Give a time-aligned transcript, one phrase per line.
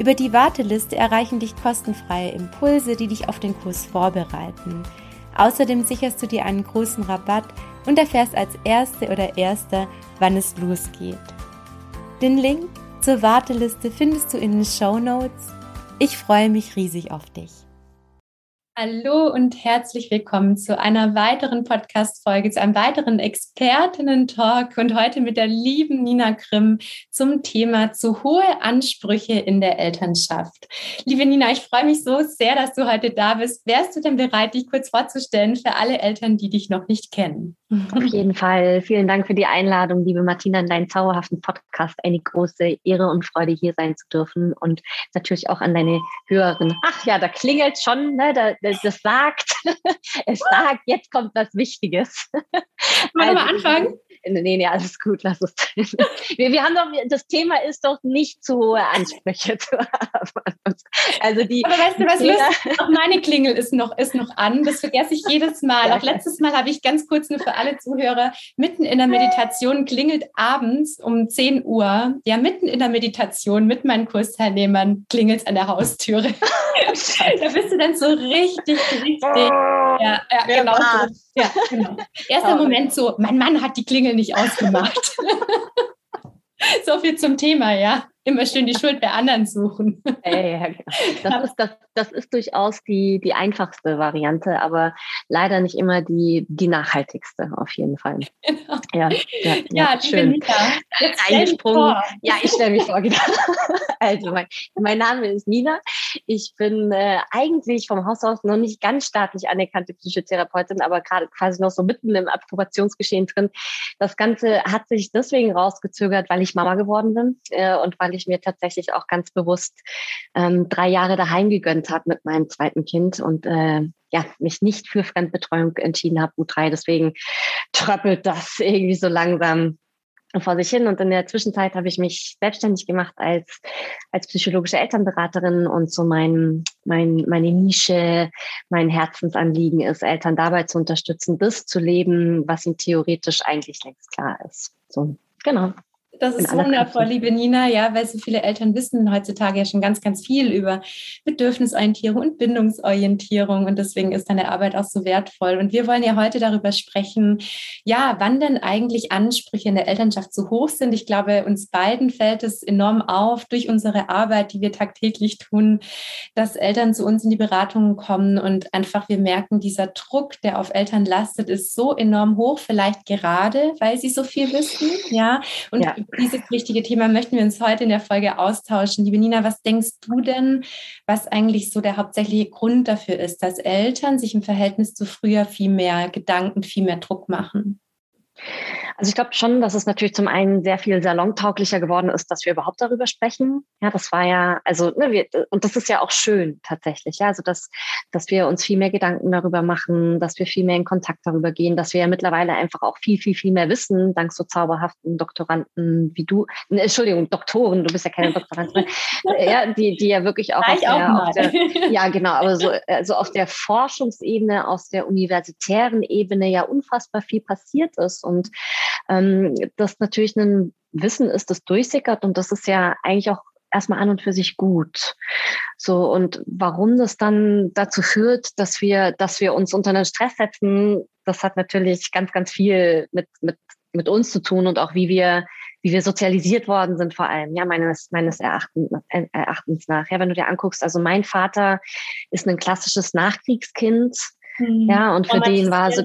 [0.00, 4.82] Über die Warteliste erreichen dich kostenfreie Impulse, die dich auf den Kurs vorbereiten.
[5.36, 7.44] Außerdem sicherst du dir einen großen Rabatt
[7.84, 11.18] und erfährst als Erste oder Erster, wann es losgeht.
[12.22, 12.70] Den Link
[13.02, 15.48] zur Warteliste findest du in den Show Notes.
[15.98, 17.50] Ich freue mich riesig auf dich.
[18.78, 25.36] Hallo und herzlich willkommen zu einer weiteren Podcast-Folge, zu einem weiteren Expertinnen-Talk und heute mit
[25.36, 26.78] der lieben Nina Grimm
[27.10, 30.68] zum Thema zu hohe Ansprüche in der Elternschaft.
[31.04, 33.66] Liebe Nina, ich freue mich so sehr, dass du heute da bist.
[33.66, 37.56] Wärst du denn bereit, dich kurz vorzustellen für alle Eltern, die dich noch nicht kennen?
[37.70, 38.82] Auf jeden Fall.
[38.82, 41.94] Vielen Dank für die Einladung, liebe Martina, in deinen zauberhaften Podcast.
[42.02, 44.52] Eine große Ehre und Freude, hier sein zu dürfen.
[44.54, 44.82] Und
[45.14, 46.76] natürlich auch an deine Hörerinnen.
[46.84, 48.32] Ach ja, da klingelt schon, ne?
[48.32, 49.54] Da, das sagt,
[50.26, 52.28] es sagt, jetzt kommt was Wichtiges.
[52.32, 53.94] Wollen wir mal also, anfangen?
[54.26, 55.86] Nee, nee, alles gut, lass es drin.
[56.36, 60.30] Wir, wir haben doch, das Thema ist doch nicht zu hohe Ansprüche zu haben.
[61.20, 61.64] Also die.
[61.64, 62.80] Aber weißt du was, lustig?
[62.80, 64.62] Auch meine Klingel ist noch, ist noch an.
[64.62, 65.88] Das vergesse ich jedes Mal.
[65.88, 69.06] Ja, auch letztes Mal habe ich ganz kurz nur für alle Zuhörer, mitten in der
[69.06, 75.40] Meditation klingelt abends um 10 Uhr, ja, mitten in der Meditation mit meinen Kursteilnehmern klingelt
[75.40, 76.28] es an der Haustüre.
[77.40, 79.20] da bist du dann so richtig, richtig.
[79.20, 80.74] Ja, ja genau.
[80.74, 81.14] So.
[81.34, 81.96] Ja, genau.
[82.28, 85.16] Erster Moment so, mein Mann hat die Klingel nicht ausgemacht.
[86.86, 90.02] so viel zum Thema, ja immer schön die Schuld bei anderen suchen.
[90.24, 90.82] Ja, genau.
[91.22, 94.94] das, ist, das, das ist durchaus die, die einfachste Variante, aber
[95.28, 98.20] leider nicht immer die, die nachhaltigste, auf jeden Fall.
[98.46, 98.80] Genau.
[98.92, 99.08] Ja,
[99.42, 100.38] ja, ja, schön.
[101.28, 101.96] Eingesprungen.
[102.22, 103.16] Ja, ich stelle mich vor, genau.
[104.02, 105.78] Also, mein, mein Name ist Nina.
[106.26, 111.28] Ich bin äh, eigentlich vom Haus aus noch nicht ganz staatlich anerkannte Psychotherapeutin, aber gerade
[111.28, 113.50] quasi noch so mitten im Approbationsgeschehen drin.
[113.98, 118.20] Das Ganze hat sich deswegen rausgezögert, weil ich Mama geworden bin äh, und weil ich
[118.20, 119.80] ich mir tatsächlich auch ganz bewusst
[120.34, 123.82] ähm, drei Jahre daheim gegönnt habe mit meinem zweiten Kind und äh,
[124.12, 126.70] ja, mich nicht für Fremdbetreuung entschieden habe, U3.
[126.70, 127.14] Deswegen
[127.72, 129.78] tröppelt das irgendwie so langsam
[130.38, 130.86] vor sich hin.
[130.86, 133.60] Und in der Zwischenzeit habe ich mich selbstständig gemacht als,
[134.12, 138.30] als psychologische Elternberaterin und so mein, mein, meine Nische,
[138.68, 144.12] mein Herzensanliegen ist, Eltern dabei zu unterstützen, das zu leben, was ihnen theoretisch eigentlich längst
[144.12, 144.72] klar ist.
[144.88, 145.72] So, genau.
[146.20, 150.02] Das ist wundervoll, liebe Nina, ja, weil so viele Eltern wissen heutzutage ja schon ganz,
[150.02, 150.82] ganz viel über
[151.24, 155.56] Bedürfnisorientierung und Bindungsorientierung und deswegen ist deine Arbeit auch so wertvoll.
[155.56, 157.38] Und wir wollen ja heute darüber sprechen,
[157.84, 160.92] ja, wann denn eigentlich Ansprüche in der Elternschaft zu hoch sind.
[160.92, 165.80] Ich glaube, uns beiden fällt es enorm auf durch unsere Arbeit, die wir tagtäglich tun,
[166.34, 170.58] dass Eltern zu uns in die Beratungen kommen und einfach wir merken, dieser Druck, der
[170.58, 175.40] auf Eltern lastet, ist so enorm hoch, vielleicht gerade, weil sie so viel wissen, ja.
[175.70, 179.04] Und ja dieses wichtige Thema möchten wir uns heute in der Folge austauschen.
[179.04, 180.64] Liebe Nina, was denkst du denn,
[181.06, 185.44] was eigentlich so der hauptsächliche Grund dafür ist, dass Eltern sich im Verhältnis zu früher
[185.44, 187.80] viel mehr Gedanken, viel mehr Druck machen?
[189.00, 192.44] Also ich glaube schon, dass es natürlich zum einen sehr viel salontauglicher geworden ist, dass
[192.44, 193.64] wir überhaupt darüber sprechen.
[193.80, 197.28] Ja, das war ja, also, ne, wir, und das ist ja auch schön tatsächlich, ja,
[197.28, 197.70] also dass,
[198.10, 201.50] dass wir uns viel mehr Gedanken darüber machen, dass wir viel mehr in Kontakt darüber
[201.50, 205.16] gehen, dass wir ja mittlerweile einfach auch viel, viel, viel mehr wissen, dank so zauberhaften
[205.16, 208.84] Doktoranden wie du, ne, Entschuldigung, Doktoren, du bist ja keine Doktorandin,
[209.38, 213.14] ja, die, die ja wirklich auch, auf der, auf der, ja, genau, aber so, also
[213.14, 218.50] auf der Forschungsebene, aus der universitären Ebene ja unfassbar viel passiert ist und
[219.08, 223.42] ähm, das natürlich ein Wissen ist, das durchsickert und das ist ja eigentlich auch
[223.72, 225.14] erstmal an und für sich gut.
[225.76, 230.36] So, und warum das dann dazu führt, dass wir, dass wir uns unter einen Stress
[230.36, 233.56] setzen, das hat natürlich ganz, ganz viel mit, mit,
[233.92, 235.46] mit uns zu tun und auch wie wir,
[235.82, 240.10] wie wir sozialisiert worden sind vor allem, ja, meines, meines Erachtens, Erachtens nach.
[240.10, 241.80] Ja, wenn du dir anguckst, also mein Vater
[242.30, 244.16] ist ein klassisches Nachkriegskind,
[244.58, 244.88] mhm.
[244.90, 246.04] ja, und für den war so,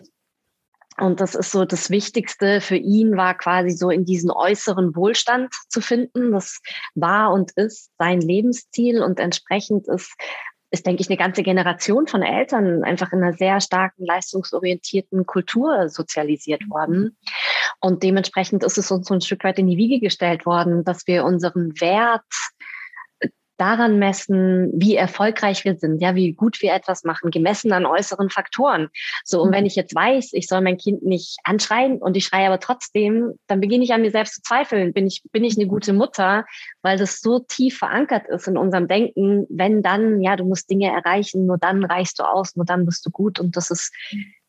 [0.97, 5.53] und das ist so das Wichtigste für ihn war quasi so in diesen äußeren Wohlstand
[5.67, 6.31] zu finden.
[6.31, 6.61] Das
[6.93, 10.15] war und ist sein Lebensziel und entsprechend ist
[10.71, 15.87] ist, denke ich, eine ganze Generation von Eltern einfach in einer sehr starken, leistungsorientierten Kultur
[15.87, 17.17] sozialisiert worden.
[17.79, 21.07] Und dementsprechend ist es uns so ein Stück weit in die Wiege gestellt worden, dass
[21.07, 22.23] wir unseren Wert
[23.57, 28.29] daran messen, wie erfolgreich wir sind, ja, wie gut wir etwas machen, gemessen an äußeren
[28.29, 28.89] Faktoren.
[29.23, 29.67] So, und wenn mhm.
[29.67, 33.61] ich jetzt weiß, ich soll mein Kind nicht anschreien und ich schreie aber trotzdem, dann
[33.61, 34.93] beginne ich an mir selbst zu zweifeln.
[34.93, 36.45] Bin ich, bin ich eine gute Mutter?
[36.81, 40.91] Weil das so tief verankert ist in unserem Denken, wenn dann, ja, du musst Dinge
[40.91, 43.39] erreichen, nur dann reichst du aus, nur dann bist du gut.
[43.39, 43.93] Und das ist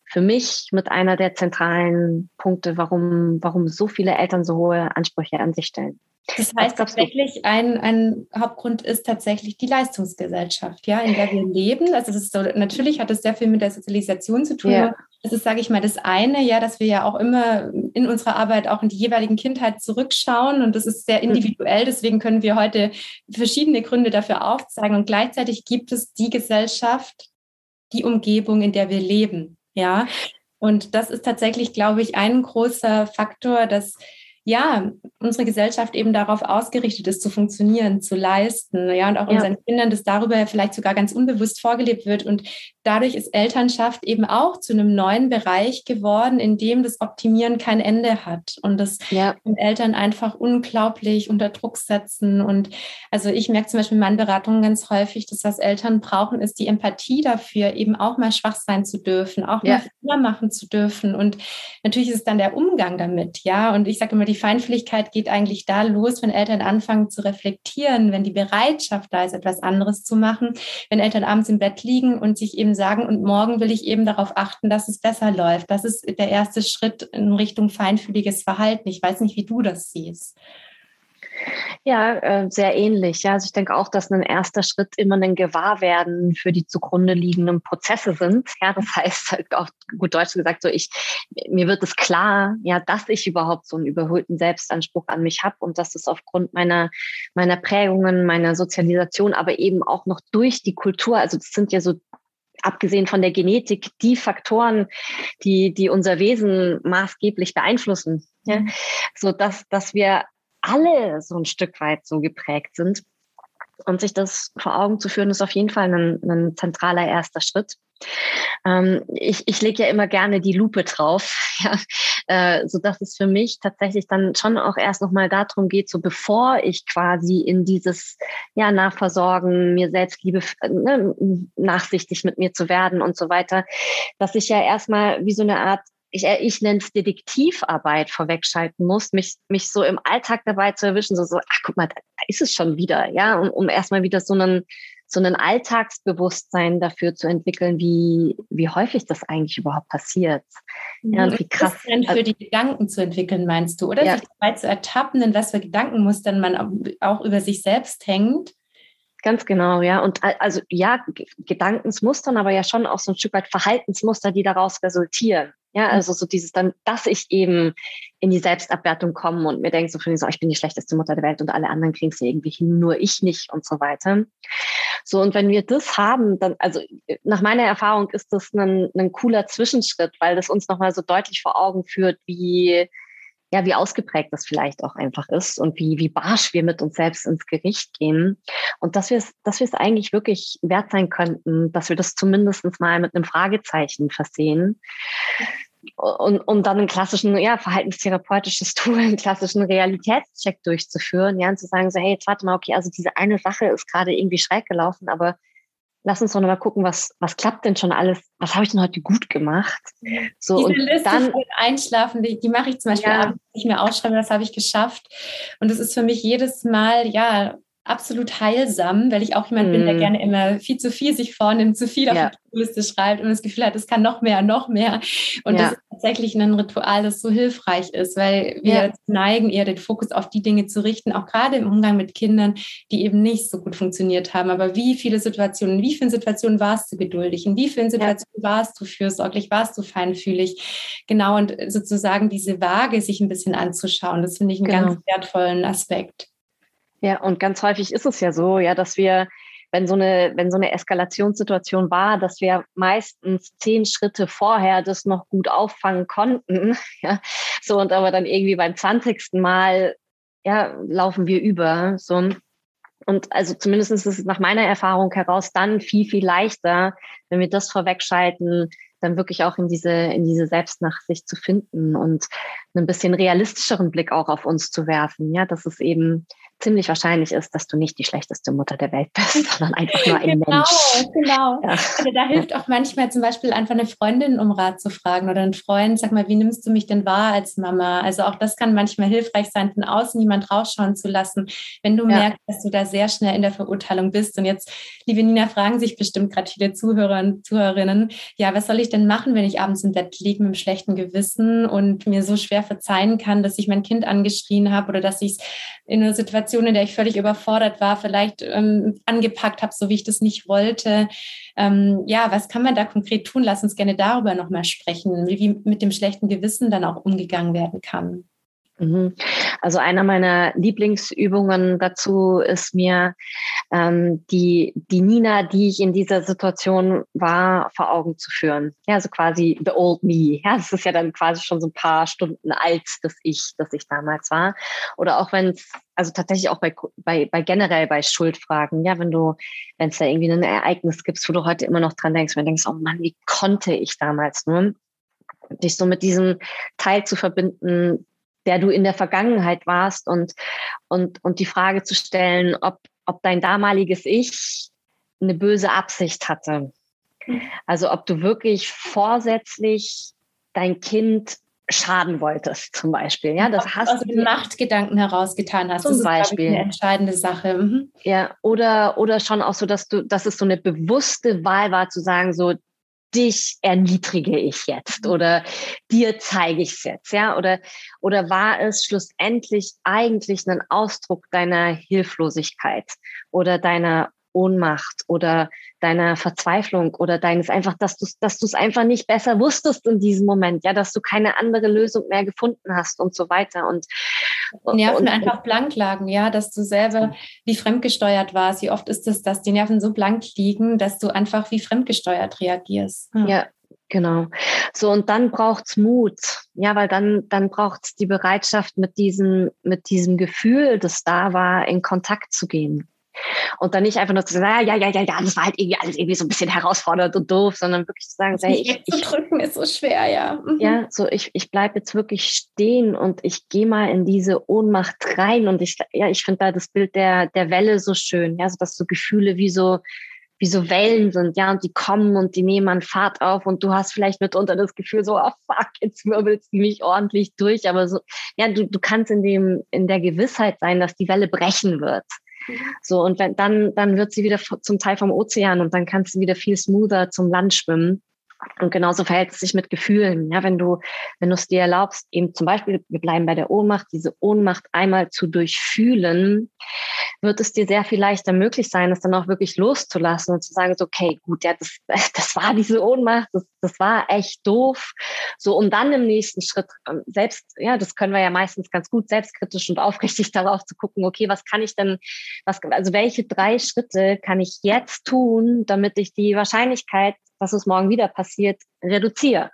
[0.08, 5.40] für mich mit einer der zentralen Punkte, warum, warum so viele Eltern so hohe Ansprüche
[5.40, 6.00] an sich stellen.
[6.36, 11.94] Das heißt tatsächlich, ein, ein Hauptgrund ist tatsächlich die Leistungsgesellschaft, ja, in der wir leben.
[11.94, 14.72] Also das ist so, natürlich hat es sehr viel mit der Sozialisation zu tun.
[14.72, 14.94] Ja.
[15.22, 18.36] Das ist, sage ich mal, das eine, ja, dass wir ja auch immer in unserer
[18.36, 21.84] Arbeit auch in die jeweiligen Kindheit zurückschauen und das ist sehr individuell.
[21.84, 22.90] Deswegen können wir heute
[23.30, 27.28] verschiedene Gründe dafür aufzeigen und gleichzeitig gibt es die Gesellschaft,
[27.92, 30.08] die Umgebung, in der wir leben, ja.
[30.58, 33.96] Und das ist tatsächlich, glaube ich, ein großer Faktor, dass
[34.46, 39.34] ja, unsere Gesellschaft eben darauf ausgerichtet ist, zu funktionieren, zu leisten, ja, und auch ja.
[39.34, 42.24] unseren Kindern das darüber vielleicht sogar ganz unbewusst vorgelebt wird.
[42.24, 42.44] Und
[42.84, 47.80] dadurch ist Elternschaft eben auch zu einem neuen Bereich geworden, in dem das Optimieren kein
[47.80, 49.34] Ende hat und das ja.
[49.56, 52.40] Eltern einfach unglaublich unter Druck setzen.
[52.40, 52.70] Und
[53.10, 56.60] also ich merke zum Beispiel in meinen Beratungen ganz häufig, dass was Eltern brauchen, ist
[56.60, 59.78] die Empathie dafür, eben auch mal schwach sein zu dürfen, auch ja.
[59.78, 61.16] mal Fehler machen zu dürfen.
[61.16, 61.36] Und
[61.82, 63.74] natürlich ist es dann der Umgang damit, ja.
[63.74, 68.12] Und ich sage immer, die Feinfühligkeit geht eigentlich da los, wenn Eltern anfangen zu reflektieren,
[68.12, 70.54] wenn die Bereitschaft da ist, etwas anderes zu machen,
[70.90, 74.06] wenn Eltern abends im Bett liegen und sich eben sagen, und morgen will ich eben
[74.06, 75.70] darauf achten, dass es besser läuft.
[75.70, 78.88] Das ist der erste Schritt in Richtung feinfühliges Verhalten.
[78.88, 80.36] Ich weiß nicht, wie du das siehst.
[81.84, 83.22] Ja, äh, sehr ähnlich.
[83.22, 87.14] Ja, also ich denke auch, dass ein erster Schritt immer ein Gewahrwerden für die zugrunde
[87.14, 88.50] liegenden Prozesse sind.
[88.60, 89.68] Ja, das heißt halt auf
[89.98, 90.90] gut Deutsch gesagt, so ich,
[91.48, 95.56] mir wird es klar, ja, dass ich überhaupt so einen überhöhten Selbstanspruch an mich habe
[95.60, 96.90] und dass es aufgrund meiner,
[97.34, 101.80] meiner Prägungen, meiner Sozialisation, aber eben auch noch durch die Kultur, also das sind ja
[101.80, 101.94] so
[102.62, 104.88] abgesehen von der Genetik, die Faktoren,
[105.44, 108.26] die, die unser Wesen maßgeblich beeinflussen.
[108.44, 108.60] Ja?
[108.60, 108.70] Mhm.
[109.14, 110.24] So dass, dass wir
[110.66, 113.02] alle so ein Stück weit so geprägt sind.
[113.84, 117.42] Und sich das vor Augen zu führen, ist auf jeden Fall ein, ein zentraler erster
[117.42, 117.76] Schritt.
[118.64, 121.78] Ähm, ich, ich lege ja immer gerne die Lupe drauf, ja,
[122.26, 126.00] äh, so dass es für mich tatsächlich dann schon auch erst nochmal darum geht, so
[126.00, 128.18] bevor ich quasi in dieses
[128.54, 131.14] ja Nachversorgen, mir Selbstliebe, ne,
[131.56, 133.64] nachsichtig mit mir zu werden und so weiter,
[134.18, 138.86] dass ich ja erstmal wie so eine Art ich, äh, ich nenne es Detektivarbeit vorwegschalten
[138.86, 141.94] muss, mich, mich so im Alltag dabei zu erwischen, so, so ach guck mal, da,
[141.94, 144.64] da ist es schon wieder, ja, um, um erstmal wieder so einen,
[145.08, 150.42] so einen Alltagsbewusstsein dafür zu entwickeln, wie, wie häufig das eigentlich überhaupt passiert.
[151.02, 151.76] Ja, und wie krass.
[151.88, 154.04] Dann für die Gedanken zu entwickeln, meinst du, oder?
[154.04, 154.18] Ja.
[154.18, 158.52] Sich dabei zu ertappen, in was für Gedankenmustern man auch über sich selbst hängt.
[159.22, 160.00] Ganz genau, ja.
[160.00, 161.04] Und also ja,
[161.38, 165.52] Gedankensmustern, aber ja schon auch so ein Stück weit Verhaltensmuster, die daraus resultieren.
[165.76, 167.74] Ja, also so dieses dann, dass ich eben
[168.18, 171.22] in die Selbstabwertung komme und mir denke so, so, ich bin die schlechteste Mutter der
[171.22, 174.24] Welt und alle anderen kriegen es irgendwie hin, nur ich nicht und so weiter.
[175.04, 176.80] So, und wenn wir das haben, dann, also
[177.24, 181.42] nach meiner Erfahrung ist das ein, ein cooler Zwischenschritt, weil das uns nochmal so deutlich
[181.42, 182.88] vor Augen führt, wie,
[183.52, 186.96] ja, wie ausgeprägt das vielleicht auch einfach ist und wie, wie barsch wir mit uns
[186.96, 188.42] selbst ins Gericht gehen.
[188.80, 192.14] Und dass wir es, dass wir es eigentlich wirklich wert sein könnten, dass wir das
[192.14, 194.80] zumindest mal mit einem Fragezeichen versehen.
[195.94, 201.66] Und, und dann einen klassischen, ja, verhaltenstherapeutisches Tool, einen klassischen Realitätscheck durchzuführen, ja, und zu
[201.66, 204.66] sagen, so, hey, jetzt warte mal, okay, also diese eine Sache ist gerade irgendwie schräg
[204.66, 205.38] gelaufen, aber
[206.06, 208.70] lass uns doch noch mal gucken, was, was klappt denn schon alles, was habe ich
[208.70, 209.82] denn heute gut gemacht?
[210.38, 213.20] So, Diese und Liste dann Einschlafen, die, die mache ich zum Beispiel ja.
[213.22, 215.08] abends, ich mir aufschreibe, das habe ich geschafft.
[215.58, 219.72] Und es ist für mich jedes Mal, ja, absolut heilsam, weil ich auch jemand mm.
[219.72, 219.98] bin, der mhm.
[219.98, 222.30] gerne immer viel zu viel sich vornimmt, zu viel auf ja.
[222.52, 225.00] die Liste schreibt und das Gefühl hat, es kann noch mehr, noch mehr.
[225.44, 225.62] Und ja.
[225.62, 228.92] das ist tatsächlich ein Ritual, das so hilfreich ist, weil wir ja.
[229.06, 232.54] neigen, eher den Fokus auf die Dinge zu richten, auch gerade im Umgang mit Kindern,
[232.90, 234.50] die eben nicht so gut funktioniert haben.
[234.50, 237.46] Aber wie viele Situationen, in wie vielen Situationen warst du geduldig?
[237.46, 239.50] In wie vielen Situationen warst du fürsorglich?
[239.50, 241.02] Warst du feinfühlig?
[241.06, 244.86] Genau, und sozusagen diese Waage sich ein bisschen anzuschauen, das finde ich einen genau.
[244.88, 246.28] ganz wertvollen Aspekt.
[247.06, 249.28] Ja, und ganz häufig ist es ja so, ja, dass wir,
[249.70, 255.04] wenn so eine, wenn so eine Eskalationssituation war, dass wir meistens zehn Schritte vorher das
[255.04, 256.76] noch gut auffangen konnten.
[257.02, 257.20] Ja,
[257.62, 259.94] so und aber dann irgendwie beim zwanzigsten Mal
[260.44, 261.96] ja, laufen wir über.
[261.96, 262.30] So.
[263.06, 266.96] Und also zumindest ist es nach meiner Erfahrung heraus dann viel, viel leichter,
[267.28, 268.68] wenn wir das vorwegschalten,
[269.00, 272.26] dann wirklich auch in diese, in diese Selbstnachsicht zu finden und
[272.74, 275.32] einen bisschen realistischeren Blick auch auf uns zu werfen.
[275.32, 276.26] Ja, dass es eben
[276.58, 280.16] ziemlich wahrscheinlich ist, dass du nicht die schlechteste Mutter der Welt bist, sondern einfach nur
[280.16, 281.06] ein genau, Mensch.
[281.12, 281.70] Genau, ja.
[281.70, 285.42] also da hilft auch manchmal zum Beispiel einfach eine Freundin um Rat zu fragen oder
[285.42, 288.00] einen Freund, sag mal, wie nimmst du mich denn wahr als Mama?
[288.00, 291.46] Also auch das kann manchmal hilfreich sein, von außen jemand rausschauen zu lassen,
[291.82, 292.16] wenn du ja.
[292.16, 294.38] merkst, dass du da sehr schnell in der Verurteilung bist.
[294.38, 294.70] Und jetzt,
[295.06, 299.06] liebe Nina, fragen sich bestimmt gerade viele Zuhörer und Zuhörerinnen, ja, was soll ich denn
[299.06, 302.62] machen, wenn ich abends im Bett liege mit einem schlechten Gewissen und mir so schwer
[302.62, 305.38] verzeihen kann, dass ich mein Kind angeschrien habe oder dass ich es
[305.86, 309.88] in einer Situation Situation, in der ich völlig überfordert war, vielleicht ähm, angepackt habe, so
[309.88, 311.08] wie ich das nicht wollte.
[311.56, 313.42] Ähm, ja, was kann man da konkret tun?
[313.42, 317.52] Lass uns gerne darüber nochmal sprechen, wie, wie mit dem schlechten Gewissen dann auch umgegangen
[317.52, 318.24] werden kann.
[318.78, 319.14] Mhm.
[319.62, 323.14] Also einer meiner Lieblingsübungen dazu ist mir
[323.72, 328.74] ähm, die, die Nina, die ich in dieser Situation war, vor Augen zu führen.
[328.86, 330.40] Ja, also quasi the old me.
[330.44, 333.72] Ja, das ist ja dann quasi schon so ein paar Stunden alt, das ich, das
[333.72, 334.54] ich damals war.
[334.98, 339.10] Oder auch wenn es, also tatsächlich auch bei, bei, bei generell bei Schuldfragen, ja, wenn
[339.10, 339.34] du,
[339.78, 342.44] wenn es da irgendwie ein Ereignis gibt, wo du heute immer noch dran denkst, wenn
[342.44, 344.74] du denkst, oh Mann, wie konnte ich damals nur?
[345.48, 346.38] Dich so mit diesem
[346.76, 348.04] Teil zu verbinden,
[348.46, 350.32] der du in der Vergangenheit warst und,
[350.88, 354.70] und, und die Frage zu stellen, ob, ob dein damaliges Ich
[355.20, 356.72] eine böse Absicht hatte.
[357.66, 360.12] Also ob du wirklich vorsätzlich
[360.52, 361.38] dein Kind
[361.68, 363.34] schaden wolltest, zum Beispiel.
[363.34, 365.82] Ja, das hast aus den Machtgedanken herausgetan hast.
[365.82, 367.54] Zum das ist, Beispiel ich, eine entscheidende Sache.
[367.54, 367.92] Mhm.
[368.02, 371.88] Ja, oder oder schon auch so, dass du, dass es so eine bewusste Wahl war,
[371.88, 372.54] zu sagen, so
[373.14, 375.10] dich erniedrige ich jetzt mhm.
[375.10, 375.44] oder
[375.90, 377.36] dir zeige ich es jetzt, ja?
[377.36, 377.60] Oder,
[378.00, 382.90] oder war es schlussendlich eigentlich ein Ausdruck deiner Hilflosigkeit
[383.30, 385.48] oder deiner Ohnmacht oder
[385.80, 389.98] deiner Verzweiflung oder deines einfach, dass du dass du es einfach nicht besser wusstest in
[389.98, 393.86] diesem Moment, ja, dass du keine andere Lösung mehr gefunden hast und so weiter und
[394.72, 398.62] Nerven und, einfach blank lagen, ja, dass du selber wie fremdgesteuert warst.
[398.62, 402.40] Wie oft ist es, dass die Nerven so blank liegen, dass du einfach wie fremdgesteuert
[402.40, 403.10] reagierst?
[403.14, 403.46] Ja, ja
[403.88, 404.26] Genau.
[404.74, 406.18] So, und dann braucht's Mut.
[406.54, 411.68] Ja, weil dann, dann braucht's die Bereitschaft, mit diesem, mit diesem Gefühl, das da war,
[411.68, 412.88] in Kontakt zu gehen.
[413.58, 415.78] Und dann nicht einfach nur zu sagen, ja, ja, ja, ja, das war halt irgendwie
[415.80, 418.94] alles irgendwie so ein bisschen herausfordernd und doof, sondern wirklich zu sagen, hey, ich, ich,
[418.94, 420.42] zu drücken ist so schwer, ja.
[420.44, 420.60] Mhm.
[420.60, 424.96] Ja, so ich, ich bleibe jetzt wirklich stehen und ich gehe mal in diese Ohnmacht
[425.16, 428.48] rein und ich, ja, ich finde da das Bild der, der Welle so schön, ja,
[428.48, 429.78] so dass so Gefühle wie so,
[430.38, 433.62] wie so Wellen sind, ja, und die kommen und die nehmen an Fahrt auf und
[433.62, 437.68] du hast vielleicht mitunter das Gefühl so, oh fuck, jetzt wirbelst du mich ordentlich durch,
[437.68, 438.00] aber so,
[438.36, 442.04] ja, du, du kannst in dem, in der Gewissheit sein, dass die Welle brechen wird.
[442.82, 446.14] So, und wenn, dann, dann wird sie wieder zum Teil vom Ozean und dann kannst
[446.14, 448.02] du wieder viel smoother zum Land schwimmen.
[448.60, 450.30] Und genauso verhält es sich mit Gefühlen.
[450.30, 450.78] Ja, wenn du,
[451.20, 454.66] wenn du es dir erlaubst, eben zum Beispiel, wir bleiben bei der Ohnmacht, diese Ohnmacht
[454.72, 456.50] einmal zu durchfühlen,
[457.22, 460.52] wird es dir sehr viel leichter möglich sein, es dann auch wirklich loszulassen und zu
[460.52, 461.78] sagen, okay, gut, ja, das,
[462.14, 464.92] das war diese Ohnmacht, das, das war echt doof.
[465.38, 468.90] So, um dann im nächsten Schritt ähm, selbst, ja, das können wir ja meistens ganz
[468.90, 471.98] gut selbstkritisch und aufrichtig darauf zu gucken, okay, was kann ich denn,
[472.44, 477.66] was, also welche drei Schritte kann ich jetzt tun, damit ich die Wahrscheinlichkeit dass es
[477.66, 479.50] morgen wieder passiert, reduziere.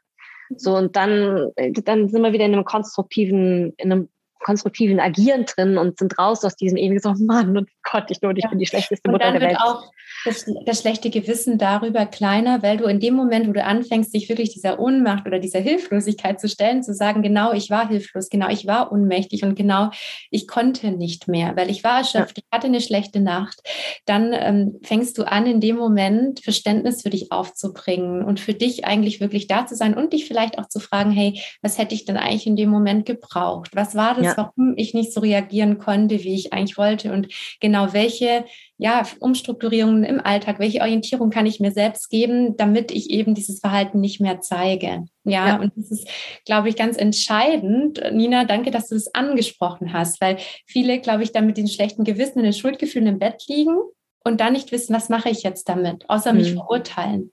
[0.57, 4.09] So, und dann, dann sind wir wieder in einem konstruktiven, in einem
[4.43, 8.37] konstruktiven Agieren drin und sind raus aus diesem ewigen so, Mann, und Gott, ich nur,
[8.37, 8.51] ich ja.
[8.51, 9.59] bin die schlechteste Mutter der Welt.
[9.61, 9.91] Auch
[10.25, 14.29] das, das, schlechte Gewissen darüber kleiner, weil du in dem Moment, wo du anfängst, dich
[14.29, 18.49] wirklich dieser Ohnmacht oder dieser Hilflosigkeit zu stellen, zu sagen, genau, ich war hilflos, genau,
[18.49, 19.91] ich war ohnmächtig und genau,
[20.31, 22.45] ich konnte nicht mehr, weil ich war erschöpft, ja.
[22.45, 23.63] ich hatte eine schlechte Nacht,
[24.07, 28.85] dann ähm, fängst du an, in dem Moment Verständnis für dich aufzubringen und für dich
[28.85, 32.05] eigentlich wirklich da zu sein und dich vielleicht auch zu fragen, hey, was hätte ich
[32.05, 33.71] denn eigentlich in dem Moment gebraucht?
[33.75, 34.53] Was war das, ja ja.
[34.57, 37.29] warum ich nicht so reagieren konnte, wie ich eigentlich wollte und
[37.61, 38.45] genau welche
[38.79, 43.61] ja, Umstrukturierungen im Alltag, welche Orientierung kann ich mir selbst geben, damit ich eben dieses
[43.61, 45.05] Verhalten nicht mehr zeige.
[45.25, 45.61] Ja, ja.
[45.61, 46.09] und das ist,
[46.45, 48.03] glaube ich, ganz entscheidend.
[48.13, 52.03] Nina, danke, dass du das angesprochen hast, weil viele, glaube ich, dann mit den schlechten
[52.03, 53.77] Gewissen und den Schuldgefühlen im Bett liegen
[54.25, 56.57] und dann nicht wissen, was mache ich jetzt damit, außer mich mhm.
[56.57, 57.33] verurteilen.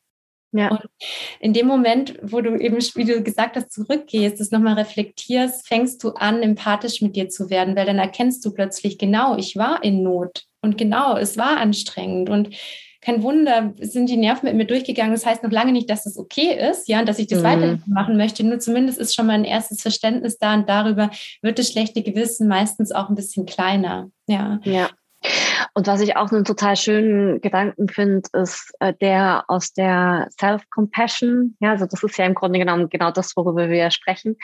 [0.52, 0.70] Ja.
[0.70, 0.82] Und
[1.40, 6.04] in dem Moment, wo du eben, wie du gesagt hast, zurückgehst, das nochmal reflektierst, fängst
[6.04, 9.84] du an, empathisch mit dir zu werden, weil dann erkennst du plötzlich, genau, ich war
[9.84, 12.50] in Not und genau, es war anstrengend und
[13.02, 15.14] kein Wunder, sind die Nerven mit mir durchgegangen.
[15.14, 17.44] Das heißt noch lange nicht, dass das okay ist, ja, und dass ich das mhm.
[17.44, 18.44] weitermachen möchte.
[18.44, 21.10] Nur zumindest ist schon mal ein erstes Verständnis da und darüber
[21.42, 24.12] wird das schlechte Gewissen meistens auch ein bisschen kleiner.
[24.28, 24.60] Ja.
[24.66, 24.90] Ja.
[25.74, 31.58] Und was ich auch einen total schönen Gedanken finde, ist äh, der aus der Self-Compassion.
[31.60, 34.38] Ja, also das ist ja im Grunde genommen genau das, worüber wir sprechen,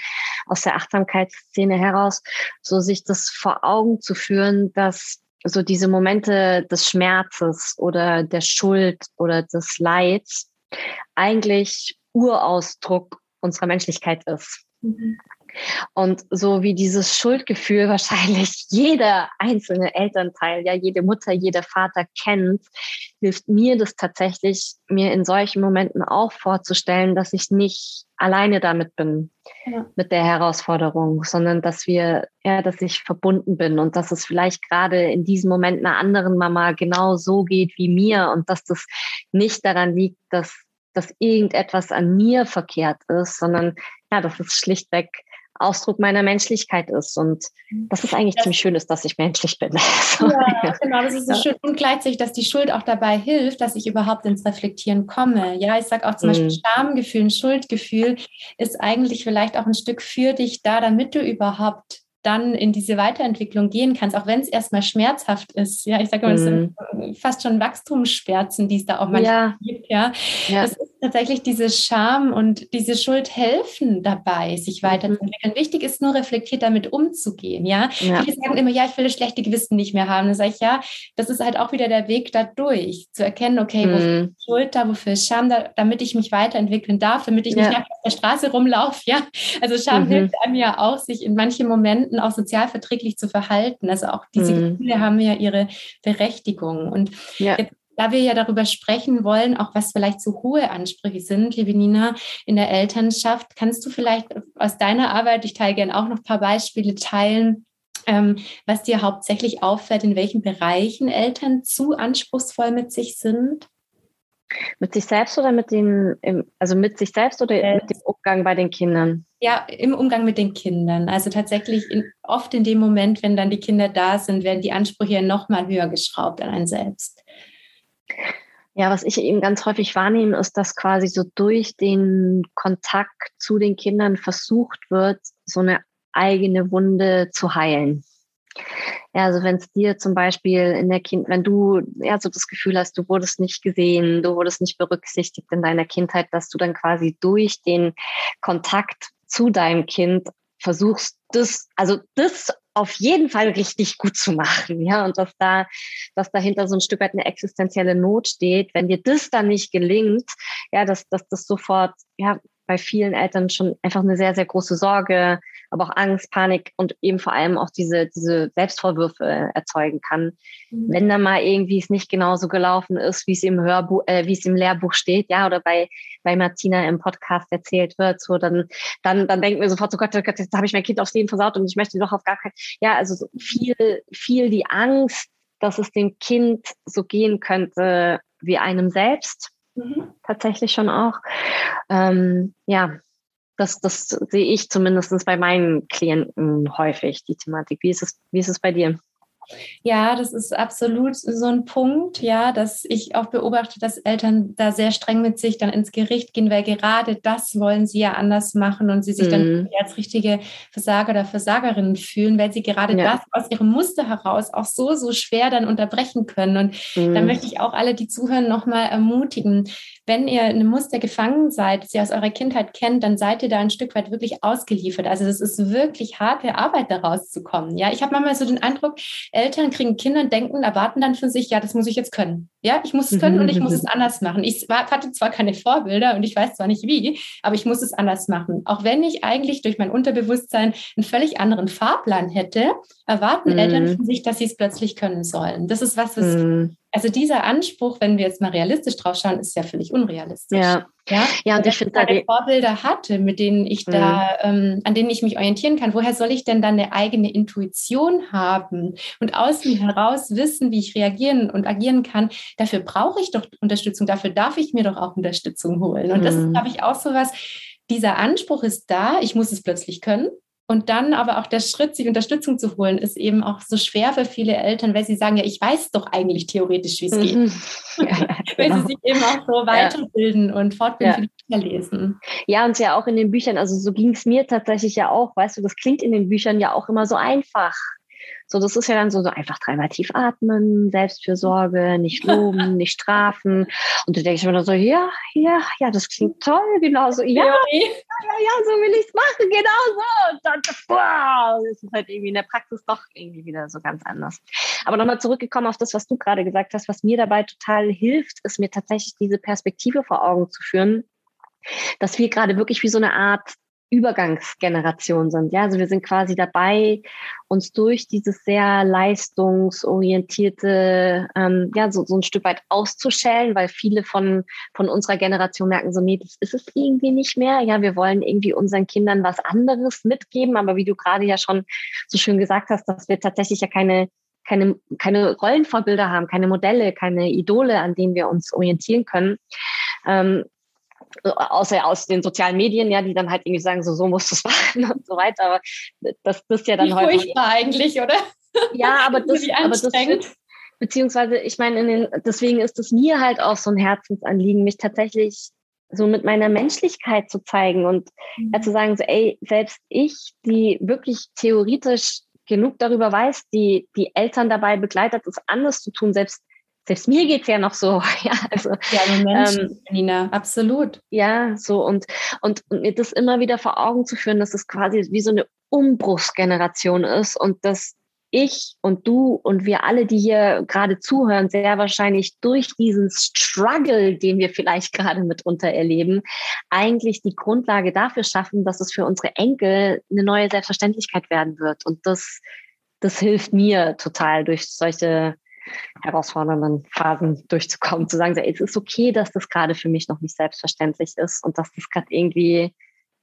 [0.45, 2.21] aus der Achtsamkeitsszene heraus,
[2.61, 8.41] so sich das vor Augen zu führen, dass so diese Momente des Schmerzes oder der
[8.41, 10.49] Schuld oder des Leids
[11.13, 14.65] eigentlich Urausdruck unserer Menschlichkeit ist.
[14.81, 15.17] Mhm.
[15.93, 22.61] Und so wie dieses Schuldgefühl wahrscheinlich jeder einzelne Elternteil, ja, jede Mutter, jeder Vater kennt,
[23.19, 28.95] hilft mir das tatsächlich, mir in solchen Momenten auch vorzustellen, dass ich nicht alleine damit
[28.95, 29.31] bin,
[29.65, 29.85] ja.
[29.95, 34.67] mit der Herausforderung, sondern dass wir, ja, dass ich verbunden bin und dass es vielleicht
[34.69, 38.85] gerade in diesem Moment einer anderen Mama genau so geht wie mir und dass das
[39.31, 43.75] nicht daran liegt, dass dass irgendetwas an mir verkehrt ist, sondern
[44.11, 45.09] ja, dass es schlichtweg
[45.57, 47.17] Ausdruck meiner Menschlichkeit ist.
[47.17, 47.45] Und
[47.89, 49.71] das ist eigentlich das, ziemlich schön, ist, dass ich menschlich bin.
[50.19, 51.41] ja, genau, das ist so ja.
[51.41, 51.55] schön.
[51.61, 55.55] Und gleichzeitig, dass die Schuld auch dabei hilft, dass ich überhaupt ins Reflektieren komme.
[55.57, 56.33] Ja, ich sage auch zum mhm.
[56.33, 58.17] Beispiel Schamgefühl, ein Schuldgefühl
[58.57, 62.97] ist eigentlich vielleicht auch ein Stück für dich da, damit du überhaupt dann in diese
[62.97, 65.85] Weiterentwicklung gehen kannst, auch wenn es erstmal schmerzhaft ist.
[65.85, 67.15] Ja, ich sage mal, das sind mhm.
[67.15, 69.57] fast schon Wachstumsschmerzen, die es da auch manchmal ja.
[69.61, 69.89] gibt.
[69.89, 70.11] Ja.
[70.47, 70.63] ja.
[70.63, 74.87] Das ist tatsächlich diese Scham und diese Schuld helfen dabei, sich mhm.
[74.87, 75.53] weiterzuentwickeln.
[75.53, 75.59] Mhm.
[75.59, 77.65] Wichtig ist nur, reflektiert damit umzugehen.
[77.65, 77.89] Ja?
[77.99, 78.23] ja.
[78.23, 80.27] Viele sagen immer, ja, ich will das schlechte Gewissen nicht mehr haben.
[80.27, 80.81] Dann sage ich, ja,
[81.15, 83.93] das ist halt auch wieder der Weg dadurch, zu erkennen, okay, mhm.
[83.93, 87.55] wofür ist Schuld da, wofür ist Scham da, damit ich mich weiterentwickeln darf, damit ich
[87.55, 89.01] nicht auf der Straße rumlaufe.
[89.05, 89.19] Ja?
[89.61, 90.11] Also Scham mhm.
[90.11, 93.89] hilft einem ja auch, sich in manchen Momenten auch sozial verträglich zu verhalten.
[93.89, 94.71] Also auch diese mhm.
[94.71, 95.67] Gefühle haben ja ihre
[96.03, 96.91] Berechtigung.
[96.91, 97.57] Und ja.
[97.57, 101.73] jetzt da wir ja darüber sprechen wollen, auch was vielleicht so hohe Ansprüche sind, liebe
[101.73, 106.17] Nina, in der Elternschaft, kannst du vielleicht aus deiner Arbeit, ich teile gerne auch noch
[106.17, 107.65] ein paar Beispiele teilen,
[108.07, 113.67] ähm, was dir hauptsächlich auffällt, in welchen Bereichen Eltern zu anspruchsvoll mit sich sind?
[114.79, 116.15] Mit sich selbst oder mit den,
[116.59, 119.25] also mit sich selbst oder äh, mit dem Umgang bei den Kindern?
[119.39, 121.09] Ja, im Umgang mit den Kindern.
[121.09, 124.71] Also tatsächlich in, oft in dem Moment, wenn dann die Kinder da sind, werden die
[124.71, 127.23] Ansprüche ja nochmal höher geschraubt an einen selbst.
[128.75, 133.57] Ja, was ich eben ganz häufig wahrnehme, ist, dass quasi so durch den Kontakt zu
[133.57, 135.79] den Kindern versucht wird, so eine
[136.11, 138.03] eigene Wunde zu heilen.
[139.13, 142.47] Ja, also wenn es dir zum Beispiel in der Kind, wenn du ja so das
[142.47, 146.57] Gefühl hast, du wurdest nicht gesehen, du wurdest nicht berücksichtigt in deiner Kindheit, dass du
[146.57, 147.93] dann quasi durch den
[148.41, 150.27] Kontakt zu deinem Kind
[150.59, 155.65] versuchst, das, also das auf jeden Fall richtig gut zu machen, ja, und dass da,
[156.15, 158.73] dass dahinter so ein Stück weit eine existenzielle Not steht.
[158.73, 160.29] Wenn dir das dann nicht gelingt,
[160.71, 164.75] ja, dass, dass das sofort, ja, bei vielen Eltern schon einfach eine sehr, sehr große
[164.75, 170.31] Sorge, aber auch Angst, Panik und eben vor allem auch diese, diese Selbstvorwürfe erzeugen kann.
[170.71, 170.85] Mhm.
[170.89, 174.33] Wenn da mal irgendwie es nicht genauso gelaufen ist, wie es im Hörbuch, äh, wie
[174.33, 175.89] es im Lehrbuch steht, ja, oder bei,
[176.23, 178.67] bei Martina im Podcast erzählt wird, so, dann,
[179.03, 181.13] dann, dann denken wir sofort so, Gott, oh Gott, jetzt habe ich mein Kind aufs
[181.13, 183.75] Leben versaut und ich möchte doch auf gar keinen, ja, also so viel,
[184.11, 190.13] viel die Angst, dass es dem Kind so gehen könnte wie einem selbst Mhm.
[190.23, 191.19] Tatsächlich schon auch.
[191.89, 192.99] Ähm, ja,
[193.57, 197.79] das, das sehe ich zumindest bei meinen Klienten häufig, die Thematik.
[197.81, 198.99] Wie ist es, wie ist es bei dir?
[199.83, 204.71] Ja, das ist absolut so ein Punkt, ja, dass ich auch beobachte, dass Eltern da
[204.71, 208.53] sehr streng mit sich dann ins Gericht gehen, weil gerade das wollen sie ja anders
[208.53, 209.31] machen und sie sich mhm.
[209.31, 210.39] dann als richtige
[210.71, 213.13] Versager oder Versagerinnen fühlen, weil sie gerade ja.
[213.13, 216.57] das aus ihrem Muster heraus auch so, so schwer dann unterbrechen können.
[216.57, 217.13] Und mhm.
[217.13, 219.69] da möchte ich auch alle, die zuhören, nochmal ermutigen.
[220.05, 223.41] Wenn ihr in einem Muster gefangen seid, das ihr aus eurer Kindheit kennt, dann seid
[223.41, 225.07] ihr da ein Stück weit wirklich ausgeliefert.
[225.07, 227.77] Also das ist wirklich harte Arbeit, da rauszukommen.
[227.77, 228.97] Ja, ich habe manchmal so den Eindruck,
[229.31, 232.49] Eltern kriegen Kinder und denken, erwarten dann von sich, ja, das muss ich jetzt können.
[232.61, 234.43] Ja, ich muss es können und ich muss es anders machen.
[234.43, 237.93] Ich hatte zwar keine Vorbilder und ich weiß zwar nicht wie, aber ich muss es
[237.93, 238.61] anders machen.
[238.65, 242.73] Auch wenn ich eigentlich durch mein Unterbewusstsein einen völlig anderen Fahrplan hätte,
[243.05, 243.59] erwarten mm.
[243.59, 245.67] Eltern von sich, dass sie es plötzlich können sollen.
[245.67, 246.75] Das ist was, was mm.
[246.95, 250.57] Also dieser Anspruch, wenn wir jetzt mal realistisch drauf schauen, ist ja völlig unrealistisch.
[250.57, 254.77] Ja, ja, ja und ich finde da die Vorbilder hatte, mit denen ich da, mhm.
[254.77, 255.93] ähm, an denen ich mich orientieren kann.
[255.93, 260.79] Woher soll ich denn dann eine eigene Intuition haben und aus mir heraus wissen, wie
[260.79, 262.29] ich reagieren und agieren kann?
[262.55, 264.07] Dafür brauche ich doch Unterstützung.
[264.07, 266.13] Dafür darf ich mir doch auch Unterstützung holen.
[266.13, 266.23] Und mhm.
[266.23, 267.33] das ist, glaube ich, auch so was.
[267.89, 269.19] Dieser Anspruch ist da.
[269.19, 270.29] Ich muss es plötzlich können.
[270.67, 274.13] Und dann aber auch der Schritt, sich Unterstützung zu holen, ist eben auch so schwer
[274.13, 277.35] für viele Eltern, weil sie sagen, ja, ich weiß doch eigentlich theoretisch, wie es geht.
[277.35, 277.51] Mhm.
[277.97, 278.81] Ja, weil genau.
[278.81, 280.55] sie sich eben auch so weiterbilden ja.
[280.55, 281.13] und fortbilden ja.
[281.13, 282.19] für die Bücher lesen.
[282.45, 285.33] Ja, und ja auch in den Büchern, also so ging es mir tatsächlich ja auch,
[285.37, 287.73] weißt du, das klingt in den Büchern ja auch immer so einfach.
[288.47, 292.91] So, das ist ja dann so, so einfach dreimal tief atmen, Selbstfürsorge, nicht loben, nicht
[292.93, 293.67] strafen.
[294.05, 297.53] Und du denkst immer so, ja, ja, ja, das klingt toll, genau so, ja, ja,
[297.81, 300.33] ja, so will ich es machen, genau so.
[300.33, 304.03] Und dann, wow, das ist halt irgendwie in der Praxis doch irgendwie wieder so ganz
[304.05, 304.39] anders.
[304.85, 308.39] Aber nochmal zurückgekommen auf das, was du gerade gesagt hast, was mir dabei total hilft,
[308.43, 311.03] ist mir tatsächlich diese Perspektive vor Augen zu führen,
[311.99, 313.55] dass wir gerade wirklich wie so eine Art
[313.89, 315.53] Übergangsgeneration sind.
[315.53, 317.01] Ja, also wir sind quasi dabei,
[317.47, 324.03] uns durch dieses sehr leistungsorientierte, ähm, ja, so, so ein Stück weit auszuschälen, weil viele
[324.03, 324.43] von,
[324.73, 327.61] von unserer Generation merken so, nee, das ist es irgendwie nicht mehr.
[327.61, 330.57] Ja, wir wollen irgendwie unseren Kindern was anderes mitgeben.
[330.57, 331.65] Aber wie du gerade ja schon
[332.07, 334.09] so schön gesagt hast, dass wir tatsächlich ja keine
[334.47, 339.39] keine, keine Rollenvorbilder haben, keine Modelle, keine Idole, an denen wir uns orientieren können.
[340.05, 340.43] Ähm,
[341.23, 344.35] außer aus den sozialen Medien, ja, die dann halt irgendwie sagen, so, so musst du
[344.35, 345.43] es machen und so weiter.
[345.45, 345.61] Aber
[346.01, 347.19] das, das ist ja dann heute.
[347.19, 348.15] Furchtbar eigentlich, oder?
[348.73, 350.35] Ja, aber das, aber das
[350.79, 354.77] beziehungsweise, ich meine, in den, deswegen ist es mir halt auch so ein Herzensanliegen, mich
[354.77, 355.49] tatsächlich
[355.89, 358.51] so mit meiner Menschlichkeit zu zeigen und mhm.
[358.53, 364.11] ja, zu sagen, so, ey, selbst ich, die wirklich theoretisch genug darüber weiß, die, die
[364.13, 366.41] Eltern dabei begleitet, es anders zu tun, selbst
[366.87, 368.01] selbst mir geht es ja noch so.
[368.23, 371.01] Ja, also, ja, Menschen, ähm, Nina, absolut.
[371.09, 372.05] Ja, so und,
[372.41, 375.31] und, und mir das immer wieder vor Augen zu führen, dass es quasi wie so
[375.31, 377.95] eine Umbruchsgeneration ist und dass
[378.31, 384.17] ich und du und wir alle, die hier gerade zuhören, sehr wahrscheinlich durch diesen Struggle,
[384.17, 386.21] den wir vielleicht gerade mitunter erleben,
[386.69, 391.85] eigentlich die Grundlage dafür schaffen, dass es für unsere Enkel eine neue Selbstverständlichkeit werden wird.
[391.85, 392.41] Und das,
[392.99, 395.35] das hilft mir total durch solche
[396.03, 400.35] herausfordernden Phasen durchzukommen, zu sagen, es ist okay, dass das gerade für mich noch nicht
[400.35, 402.73] selbstverständlich ist und dass das gerade irgendwie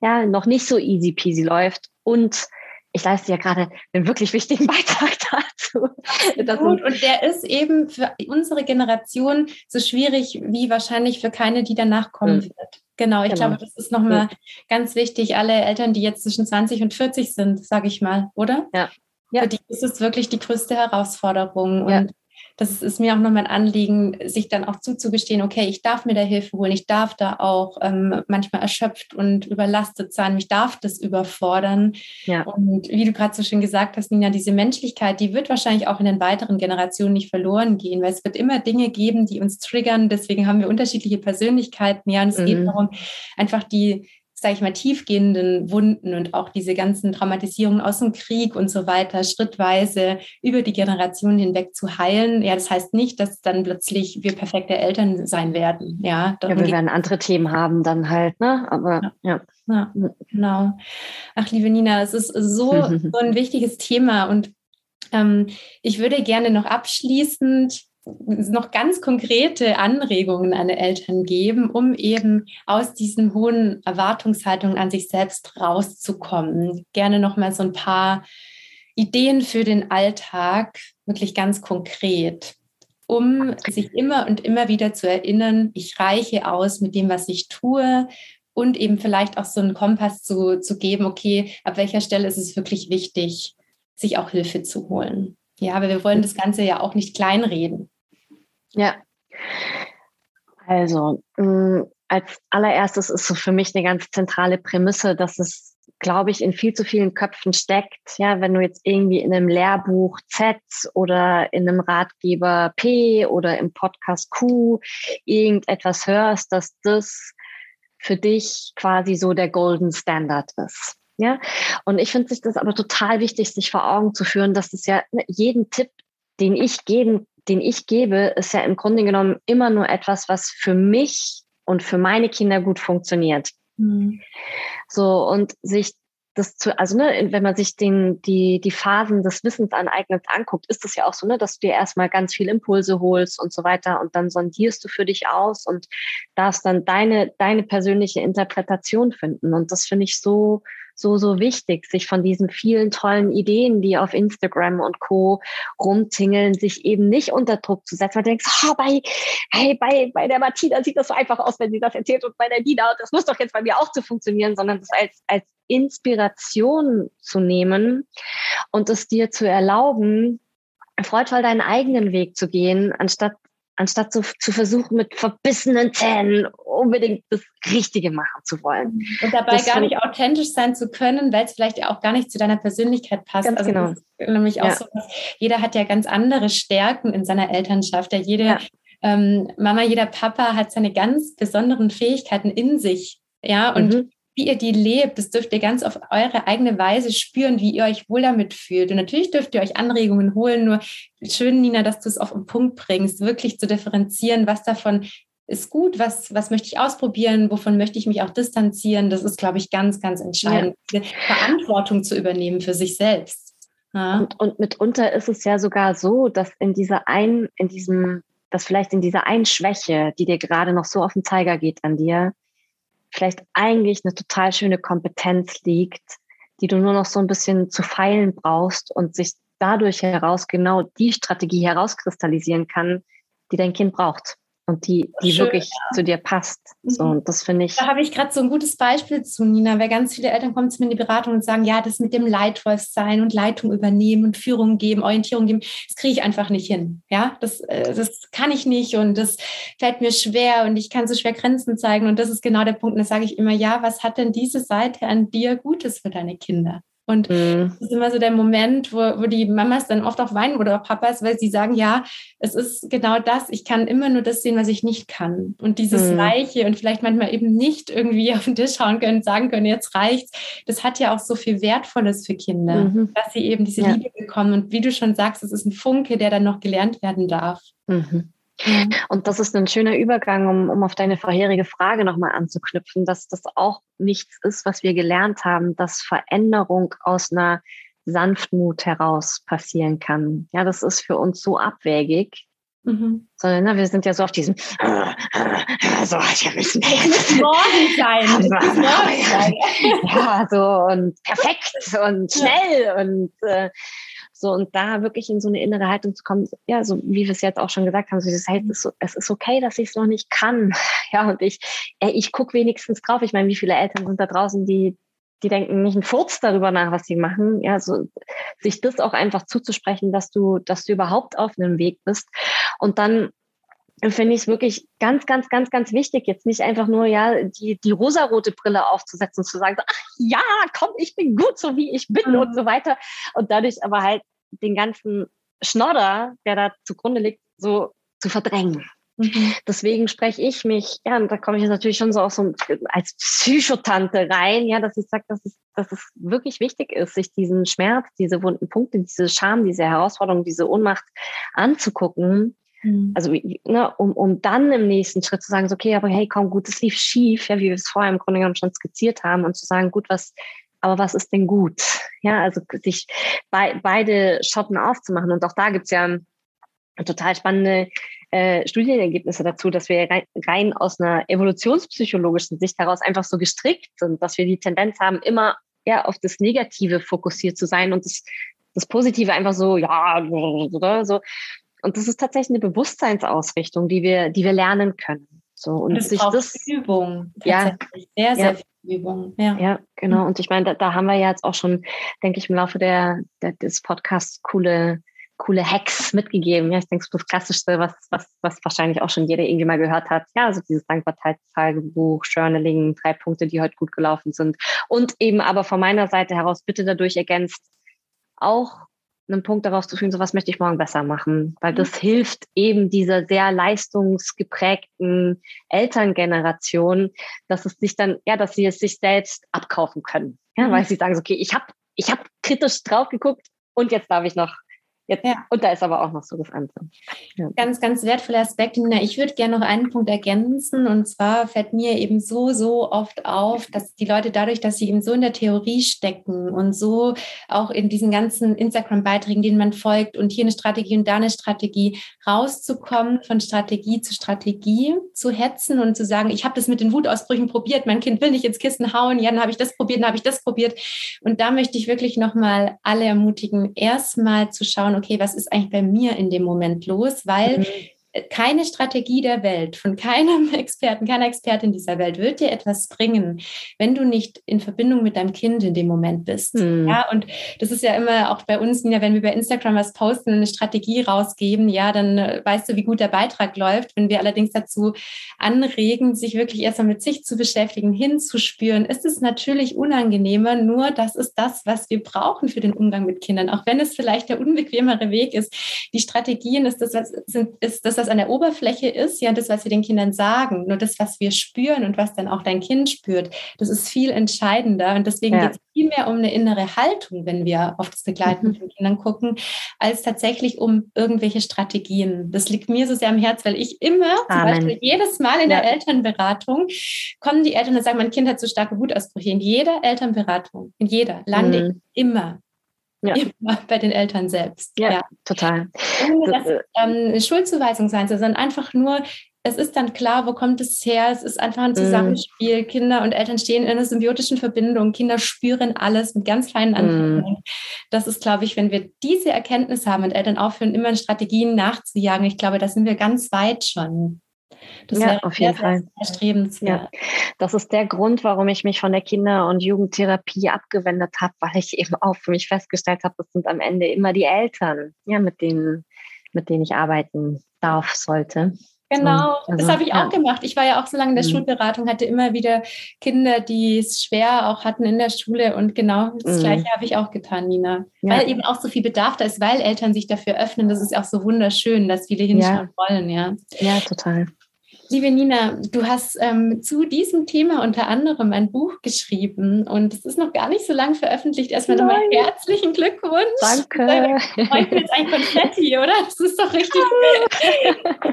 [0.00, 2.48] ja noch nicht so easy peasy läuft und
[2.92, 5.88] ich leiste ja gerade einen wirklich wichtigen Beitrag dazu.
[6.36, 11.74] Und, und der ist eben für unsere Generation so schwierig wie wahrscheinlich für keine, die
[11.74, 12.42] danach kommen mhm.
[12.44, 12.82] wird.
[12.98, 13.48] Genau, ich genau.
[13.48, 14.28] glaube, das ist nochmal mhm.
[14.68, 15.36] ganz wichtig.
[15.36, 18.68] Alle Eltern, die jetzt zwischen 20 und 40 sind, sage ich mal, oder?
[18.74, 18.90] Ja.
[19.32, 19.42] ja.
[19.42, 21.88] Für die ist es wirklich die größte Herausforderung.
[21.88, 21.98] Ja.
[22.00, 22.12] Und
[22.56, 26.14] das ist mir auch nochmal ein Anliegen, sich dann auch zuzugestehen, okay, ich darf mir
[26.14, 30.78] da Hilfe holen, ich darf da auch ähm, manchmal erschöpft und überlastet sein, mich darf
[30.80, 31.92] das überfordern.
[32.24, 32.42] Ja.
[32.42, 36.00] Und wie du gerade so schön gesagt hast, Nina, diese Menschlichkeit, die wird wahrscheinlich auch
[36.00, 39.58] in den weiteren Generationen nicht verloren gehen, weil es wird immer Dinge geben, die uns
[39.58, 40.08] triggern.
[40.08, 42.10] Deswegen haben wir unterschiedliche Persönlichkeiten.
[42.10, 42.46] Ja, und es mhm.
[42.46, 42.90] geht darum,
[43.36, 44.08] einfach die
[44.42, 48.88] sage ich mal, tiefgehenden Wunden und auch diese ganzen Traumatisierungen aus dem Krieg und so
[48.88, 52.42] weiter schrittweise über die Generationen hinweg zu heilen.
[52.42, 56.00] Ja, das heißt nicht, dass dann plötzlich wir perfekte Eltern sein werden.
[56.02, 58.66] Ja, ja wir werden andere Themen haben dann halt, ne?
[58.70, 59.40] Aber ja.
[59.68, 59.92] ja.
[59.94, 60.72] ja genau.
[61.36, 62.72] Ach, liebe Nina, es ist so,
[63.12, 64.52] so ein wichtiges Thema und
[65.12, 65.46] ähm,
[65.82, 72.94] ich würde gerne noch abschließend noch ganz konkrete Anregungen an Eltern geben, um eben aus
[72.94, 76.84] diesen hohen Erwartungshaltungen an sich selbst rauszukommen.
[76.92, 78.24] Gerne noch mal so ein paar
[78.94, 82.56] Ideen für den Alltag, wirklich ganz konkret,
[83.06, 87.48] um sich immer und immer wieder zu erinnern, ich reiche aus mit dem, was ich
[87.48, 88.08] tue
[88.52, 92.36] und eben vielleicht auch so einen Kompass zu, zu geben, okay, ab welcher Stelle ist
[92.36, 93.54] es wirklich wichtig,
[93.94, 95.36] sich auch Hilfe zu holen.
[95.58, 97.88] Ja, aber wir wollen das Ganze ja auch nicht kleinreden.
[98.72, 98.96] Ja.
[100.66, 105.72] Also, mh, mm, als allererstes ist so für mich eine ganz zentrale Prämisse, dass es
[106.02, 108.18] glaube ich, in viel zu vielen Köpfen steckt.
[108.18, 110.58] Ja, wenn du jetzt irgendwie in einem Lehrbuch Z
[110.94, 114.80] oder in einem Ratgeber P oder im Podcast Q
[115.24, 117.32] irgendetwas hörst, dass das
[117.98, 120.96] für dich quasi so der Golden Standard ist.
[121.18, 121.40] Ja,
[121.84, 124.86] und ich finde sich das aber total wichtig, sich vor Augen zu führen, dass das
[124.86, 125.90] ja ne, jeden Tipp,
[126.40, 130.50] den ich geben, den ich gebe, ist ja im Grunde genommen immer nur etwas, was
[130.50, 133.50] für mich und für meine Kinder gut funktioniert.
[133.76, 134.20] Mhm.
[134.88, 135.94] So, und sich
[136.34, 140.84] das zu, also ne, wenn man sich den, die, die Phasen des Wissensaneignens anguckt, ist
[140.84, 143.64] es ja auch so, ne, dass du dir erstmal ganz viel Impulse holst und so
[143.64, 145.88] weiter und dann sondierst du für dich aus und
[146.34, 149.52] darfst dann deine, deine persönliche Interpretation finden.
[149.52, 150.62] Und das finde ich so,
[151.02, 155.42] so, so wichtig, sich von diesen vielen tollen Ideen, die auf Instagram und Co.
[155.78, 159.02] rumtingeln, sich eben nicht unter Druck zu setzen, weil du denkst, oh, bei,
[159.50, 162.38] hey, bei, bei der Martina sieht das so einfach aus, wenn sie das erzählt und
[162.38, 165.22] bei der Dina, das muss doch jetzt bei mir auch zu funktionieren, sondern das als,
[165.26, 168.06] als Inspiration zu nehmen
[168.70, 170.40] und es dir zu erlauben,
[171.02, 173.32] freudvoll deinen eigenen Weg zu gehen, anstatt
[173.76, 179.00] anstatt so zu versuchen, mit verbissenen Zähnen unbedingt das Richtige machen zu wollen.
[179.22, 182.30] Und dabei das gar nicht authentisch sein zu können, weil es vielleicht auch gar nicht
[182.30, 183.46] zu deiner Persönlichkeit passt.
[183.46, 183.94] Ganz also genau.
[184.18, 184.76] nämlich auch ja.
[184.76, 184.86] so,
[185.38, 188.12] jeder hat ja ganz andere Stärken in seiner Elternschaft.
[188.12, 188.58] Ja, jede ja.
[189.02, 193.20] Ähm, Mama, jeder Papa hat seine ganz besonderen Fähigkeiten in sich.
[193.42, 197.12] Ja, und mhm wie ihr die lebt, das dürft ihr ganz auf eure eigene Weise
[197.12, 198.90] spüren, wie ihr euch wohl damit fühlt.
[198.90, 200.80] Und natürlich dürft ihr euch Anregungen holen, nur
[201.22, 205.06] schön, Nina, dass du es auf den Punkt bringst, wirklich zu differenzieren, was davon
[205.46, 209.10] ist gut, was, was möchte ich ausprobieren, wovon möchte ich mich auch distanzieren.
[209.10, 211.02] Das ist, glaube ich, ganz, ganz entscheidend, ja.
[211.26, 213.54] Verantwortung zu übernehmen für sich selbst.
[213.92, 214.20] Ja.
[214.20, 218.64] Und, und mitunter ist es ja sogar so, dass in dieser ein, in diesem, dass
[218.64, 221.98] vielleicht in dieser einen Schwäche, die dir gerade noch so auf den Zeiger geht an
[221.98, 222.32] dir,
[223.12, 226.18] vielleicht eigentlich eine total schöne Kompetenz liegt,
[226.60, 230.82] die du nur noch so ein bisschen zu feilen brauchst und sich dadurch heraus genau
[230.98, 233.04] die Strategie herauskristallisieren kann,
[233.52, 235.94] die dein Kind braucht und die, die Schön, wirklich ja.
[235.94, 236.60] zu dir passt.
[236.84, 237.10] So, mhm.
[237.10, 237.76] und das finde ich.
[237.76, 240.70] Da habe ich gerade so ein gutes Beispiel zu, Nina, weil ganz viele Eltern kommen
[240.70, 243.72] zu mir in die Beratung und sagen, ja, das mit dem Leitwolf sein und Leitung
[243.72, 247.02] übernehmen und Führung geben, Orientierung geben, das kriege ich einfach nicht hin.
[247.10, 249.36] Ja, das, äh, das kann ich nicht und das
[249.78, 252.06] fällt mir schwer und ich kann so schwer Grenzen zeigen.
[252.06, 252.94] Und das ist genau der Punkt.
[252.94, 256.10] Und da sage ich immer, ja, was hat denn diese Seite an dir Gutes für
[256.10, 256.82] deine Kinder?
[257.04, 257.72] Und mhm.
[257.80, 260.80] das ist immer so der Moment, wo, wo die Mamas dann oft auch weinen oder
[260.80, 262.04] auch Papas, weil sie sagen, ja,
[262.38, 265.56] es ist genau das, ich kann immer nur das sehen, was ich nicht kann.
[265.60, 266.20] Und dieses mhm.
[266.20, 269.66] Reiche und vielleicht manchmal eben nicht irgendwie auf den Tisch schauen können, und sagen können,
[269.66, 270.30] jetzt reicht's,
[270.66, 273.12] das hat ja auch so viel Wertvolles für Kinder, mhm.
[273.14, 273.92] dass sie eben diese ja.
[273.92, 274.52] Liebe bekommen.
[274.52, 277.60] Und wie du schon sagst, es ist ein Funke, der dann noch gelernt werden darf.
[277.88, 278.32] Mhm.
[278.64, 278.90] Mhm.
[279.08, 283.28] Und das ist ein schöner Übergang, um, um auf deine vorherige Frage nochmal anzuknüpfen, dass
[283.28, 287.62] das auch nichts ist, was wir gelernt haben, dass Veränderung aus einer
[288.04, 290.48] Sanftmut heraus passieren kann.
[290.52, 292.46] Ja, das ist für uns so abwägig.
[292.84, 293.28] Mhm.
[293.36, 294.56] Sondern ne, wir sind ja so auf diesem
[296.04, 296.80] so, wir müssen
[297.40, 298.26] morgen sein.
[298.50, 299.54] Morgen sein.
[300.02, 303.70] ja, so und perfekt und schnell und äh,
[304.42, 307.30] so, und da wirklich in so eine innere Haltung zu kommen, ja, so wie wir
[307.30, 309.78] es jetzt auch schon gesagt haben, so dieses, hey, es ist, es ist okay, dass
[309.78, 310.72] ich es noch nicht kann.
[311.12, 311.58] Ja, und ich,
[312.00, 313.20] ey, ich gucke wenigstens drauf.
[313.20, 314.96] Ich meine, wie viele Eltern sind da draußen, die,
[315.42, 317.60] die denken nicht einen Furz darüber nach, was sie machen.
[317.60, 318.08] Ja, so
[318.60, 322.26] sich das auch einfach zuzusprechen, dass du, dass du überhaupt auf einem Weg bist.
[322.78, 323.28] Und dann
[324.10, 327.78] finde ich es wirklich ganz, ganz, ganz, ganz wichtig, jetzt nicht einfach nur ja die,
[327.78, 330.42] die rosarote Brille aufzusetzen und zu sagen, ach ja,
[330.76, 332.40] komm, ich bin gut, so wie ich bin mhm.
[332.40, 332.96] und so weiter.
[333.34, 334.22] Und dadurch aber halt
[334.60, 335.26] den ganzen
[335.62, 338.84] Schnodder, der da zugrunde liegt, so zu verdrängen.
[339.16, 339.54] Mhm.
[339.66, 342.52] Deswegen spreche ich mich, ja, und da komme ich jetzt natürlich schon so auch so
[342.88, 347.32] als Psychotante rein, ja, dass ich sage, dass es, dass es wirklich wichtig ist, sich
[347.32, 351.04] diesen Schmerz, diese wunden Punkte, diese Scham, diese Herausforderung, diese Ohnmacht
[351.52, 352.56] anzugucken.
[352.82, 353.12] Mhm.
[353.14, 356.50] Also, ne, um, um dann im nächsten Schritt zu sagen, so, okay, aber hey, komm,
[356.50, 359.44] gut, es lief schief, ja, wie wir es vorher im Grunde genommen schon skizziert haben,
[359.44, 360.34] und zu sagen, gut, was,
[360.82, 361.80] aber was ist denn gut?
[362.22, 363.06] Ja, also sich
[363.50, 365.30] bei, beide Schotten aufzumachen.
[365.30, 366.18] Und auch da gibt's ja
[367.04, 367.88] total spannende
[368.30, 373.90] äh, Studienergebnisse dazu, dass wir rein, rein aus einer evolutionspsychologischen Sicht heraus einfach so gestrickt
[373.96, 378.04] sind, dass wir die Tendenz haben, immer eher auf das Negative fokussiert zu sein und
[378.04, 378.24] das,
[378.74, 380.24] das Positive einfach so, ja,
[381.04, 381.20] so.
[381.82, 385.41] Und das ist tatsächlich eine Bewusstseinsausrichtung, die wir, die wir lernen können.
[385.62, 387.32] So, und das sich das, Übung.
[387.44, 387.76] Ja,
[388.16, 388.54] sehr, sehr ja.
[388.54, 389.32] viel Übung.
[389.38, 390.26] Ja, ja genau.
[390.26, 391.84] Und ich meine, da, da haben wir ja jetzt auch schon,
[392.20, 395.00] denke ich, im Laufe der, der des Podcasts coole,
[395.36, 396.72] coole Hacks mitgegeben.
[396.72, 400.10] Ja, ich denke, das Klassischste, was, was, was wahrscheinlich auch schon jeder irgendwie mal gehört
[400.10, 400.24] hat.
[400.34, 404.56] Ja, also dieses Dankbarkeitstagebuch, Journaling, drei Punkte, die heute gut gelaufen sind.
[404.88, 407.62] Und eben aber von meiner Seite heraus bitte dadurch ergänzt,
[408.36, 408.78] auch
[409.32, 412.00] einen Punkt daraus zu fühlen, so was möchte ich morgen besser machen, weil das mhm.
[412.00, 417.10] hilft eben dieser sehr leistungsgeprägten Elterngeneration,
[417.48, 420.72] dass es sich dann, ja, dass sie es sich selbst abkaufen können, ja, mhm.
[420.72, 424.34] weil sie sagen, okay, ich habe ich habe kritisch drauf geguckt und jetzt darf ich
[424.34, 424.54] noch
[425.06, 425.44] Jetzt, ja.
[425.50, 426.86] Und da ist aber auch noch so das andere.
[427.36, 427.48] Ja.
[427.56, 428.76] Ganz, ganz wertvoller Aspekt.
[428.76, 430.86] Ich würde gerne noch einen Punkt ergänzen.
[430.86, 434.88] Und zwar fällt mir eben so, so oft auf, dass die Leute dadurch, dass sie
[434.88, 437.14] eben so in der Theorie stecken und so
[437.48, 441.30] auch in diesen ganzen Instagram-Beiträgen, denen man folgt und hier eine Strategie und da eine
[441.30, 446.80] Strategie, rauszukommen von Strategie zu Strategie, zu hetzen und zu sagen, ich habe das mit
[446.80, 449.76] den Wutausbrüchen probiert, mein Kind will nicht ins Kissen hauen, ja, dann habe ich das
[449.76, 450.78] probiert, dann habe ich das probiert.
[451.22, 455.70] Und da möchte ich wirklich nochmal alle ermutigen, erstmal zu schauen, okay, was ist eigentlich
[455.70, 457.26] bei mir in dem Moment los?
[457.26, 457.64] Weil mhm
[458.30, 463.40] keine Strategie der Welt, von keinem Experten, keiner Expertin dieser Welt wird dir etwas bringen,
[463.78, 466.54] wenn du nicht in Verbindung mit deinem Kind in dem Moment bist.
[466.54, 466.88] Mhm.
[466.88, 467.26] Ja, und
[467.58, 470.46] das ist ja immer auch bei uns, Nina, wenn wir bei Instagram was posten eine
[470.46, 473.96] Strategie rausgeben, ja, dann äh, weißt du, wie gut der Beitrag läuft.
[473.96, 474.92] Wenn wir allerdings dazu
[475.38, 481.16] anregen, sich wirklich erstmal mit sich zu beschäftigen, hinzuspüren, ist es natürlich unangenehmer, nur das
[481.16, 484.40] ist das, was wir brauchen für den Umgang mit Kindern, auch wenn es vielleicht der
[484.40, 485.54] unbequemere Weg ist.
[485.94, 489.48] Die Strategien ist das, was sind, ist das, was an der Oberfläche ist, ja, das,
[489.48, 492.60] was wir den Kindern sagen, nur das, was wir spüren und was dann auch dein
[492.60, 494.94] Kind spürt, das ist viel entscheidender.
[494.94, 495.46] Und deswegen ja.
[495.46, 498.56] geht es viel mehr um eine innere Haltung, wenn wir auf das Begleiten mhm.
[498.56, 499.36] von Kindern gucken,
[499.78, 502.30] als tatsächlich um irgendwelche Strategien.
[502.30, 504.54] Das liegt mir so sehr am Herz, weil ich immer, Amen.
[504.54, 505.60] zum Beispiel jedes Mal in ja.
[505.60, 506.66] der Elternberatung,
[507.20, 509.30] kommen die Eltern und sagen, mein Kind hat so starke Wutausbrüche.
[509.30, 511.82] In jeder Elternberatung, in jeder, lande mhm.
[511.94, 512.40] ich immer
[513.02, 513.14] ja.
[513.68, 514.72] Bei den Eltern selbst.
[514.78, 515.02] Ja, ja.
[515.24, 515.68] total.
[516.08, 519.02] Ohne dass es ähm, Schuldzuweisung sein soll, sondern einfach nur,
[519.44, 521.08] es ist dann klar, wo kommt es her?
[521.10, 521.76] Es ist einfach ein mhm.
[521.76, 522.62] Zusammenspiel.
[522.62, 522.66] Mm.
[522.68, 524.92] Kinder und Eltern stehen in einer symbiotischen Verbindung.
[524.92, 527.38] Kinder spüren alles mit ganz kleinen Anpassungen.
[527.38, 527.42] Mm.
[527.90, 531.56] Das ist, glaube ich, wenn wir diese Erkenntnis haben und Eltern aufhören, immer in Strategien
[531.56, 534.21] nachzujagen, ich glaube, da sind wir ganz weit schon.
[534.88, 535.84] Das ja, auf jeden Fall.
[535.98, 536.88] erstrebenswert.
[536.92, 537.00] Ja.
[537.38, 541.56] Das ist der Grund, warum ich mich von der Kinder- und Jugendtherapie abgewendet habe, weil
[541.56, 545.18] ich eben auch für mich festgestellt habe, das sind am Ende immer die Eltern, ja,
[545.18, 545.84] mit denen,
[546.32, 548.52] mit denen ich arbeiten darf, sollte.
[548.94, 550.04] Genau, also, das habe ich ja.
[550.04, 550.42] auch gemacht.
[550.42, 551.30] Ich war ja auch so lange in der mhm.
[551.30, 552.62] Schulberatung, hatte immer wieder
[553.00, 556.40] Kinder, die es schwer auch hatten in der Schule und genau das mhm.
[556.40, 557.86] Gleiche habe ich auch getan, Nina.
[558.02, 558.18] Ja.
[558.18, 560.68] Weil eben auch so viel Bedarf da ist, weil Eltern sich dafür öffnen.
[560.68, 562.88] Das ist auch so wunderschön, dass viele hinschauen ja.
[562.88, 563.34] wollen, ja.
[563.60, 564.26] Ja, total.
[564.92, 570.04] Liebe Nina, du hast ähm, zu diesem Thema unter anderem ein Buch geschrieben und es
[570.04, 571.50] ist noch gar nicht so lange veröffentlicht.
[571.50, 573.40] Erstmal nochmal herzlichen Glückwunsch.
[573.40, 574.18] Danke.
[574.50, 575.94] Heute jetzt ein Konfetti, oder?
[576.04, 576.82] Das ist doch richtig,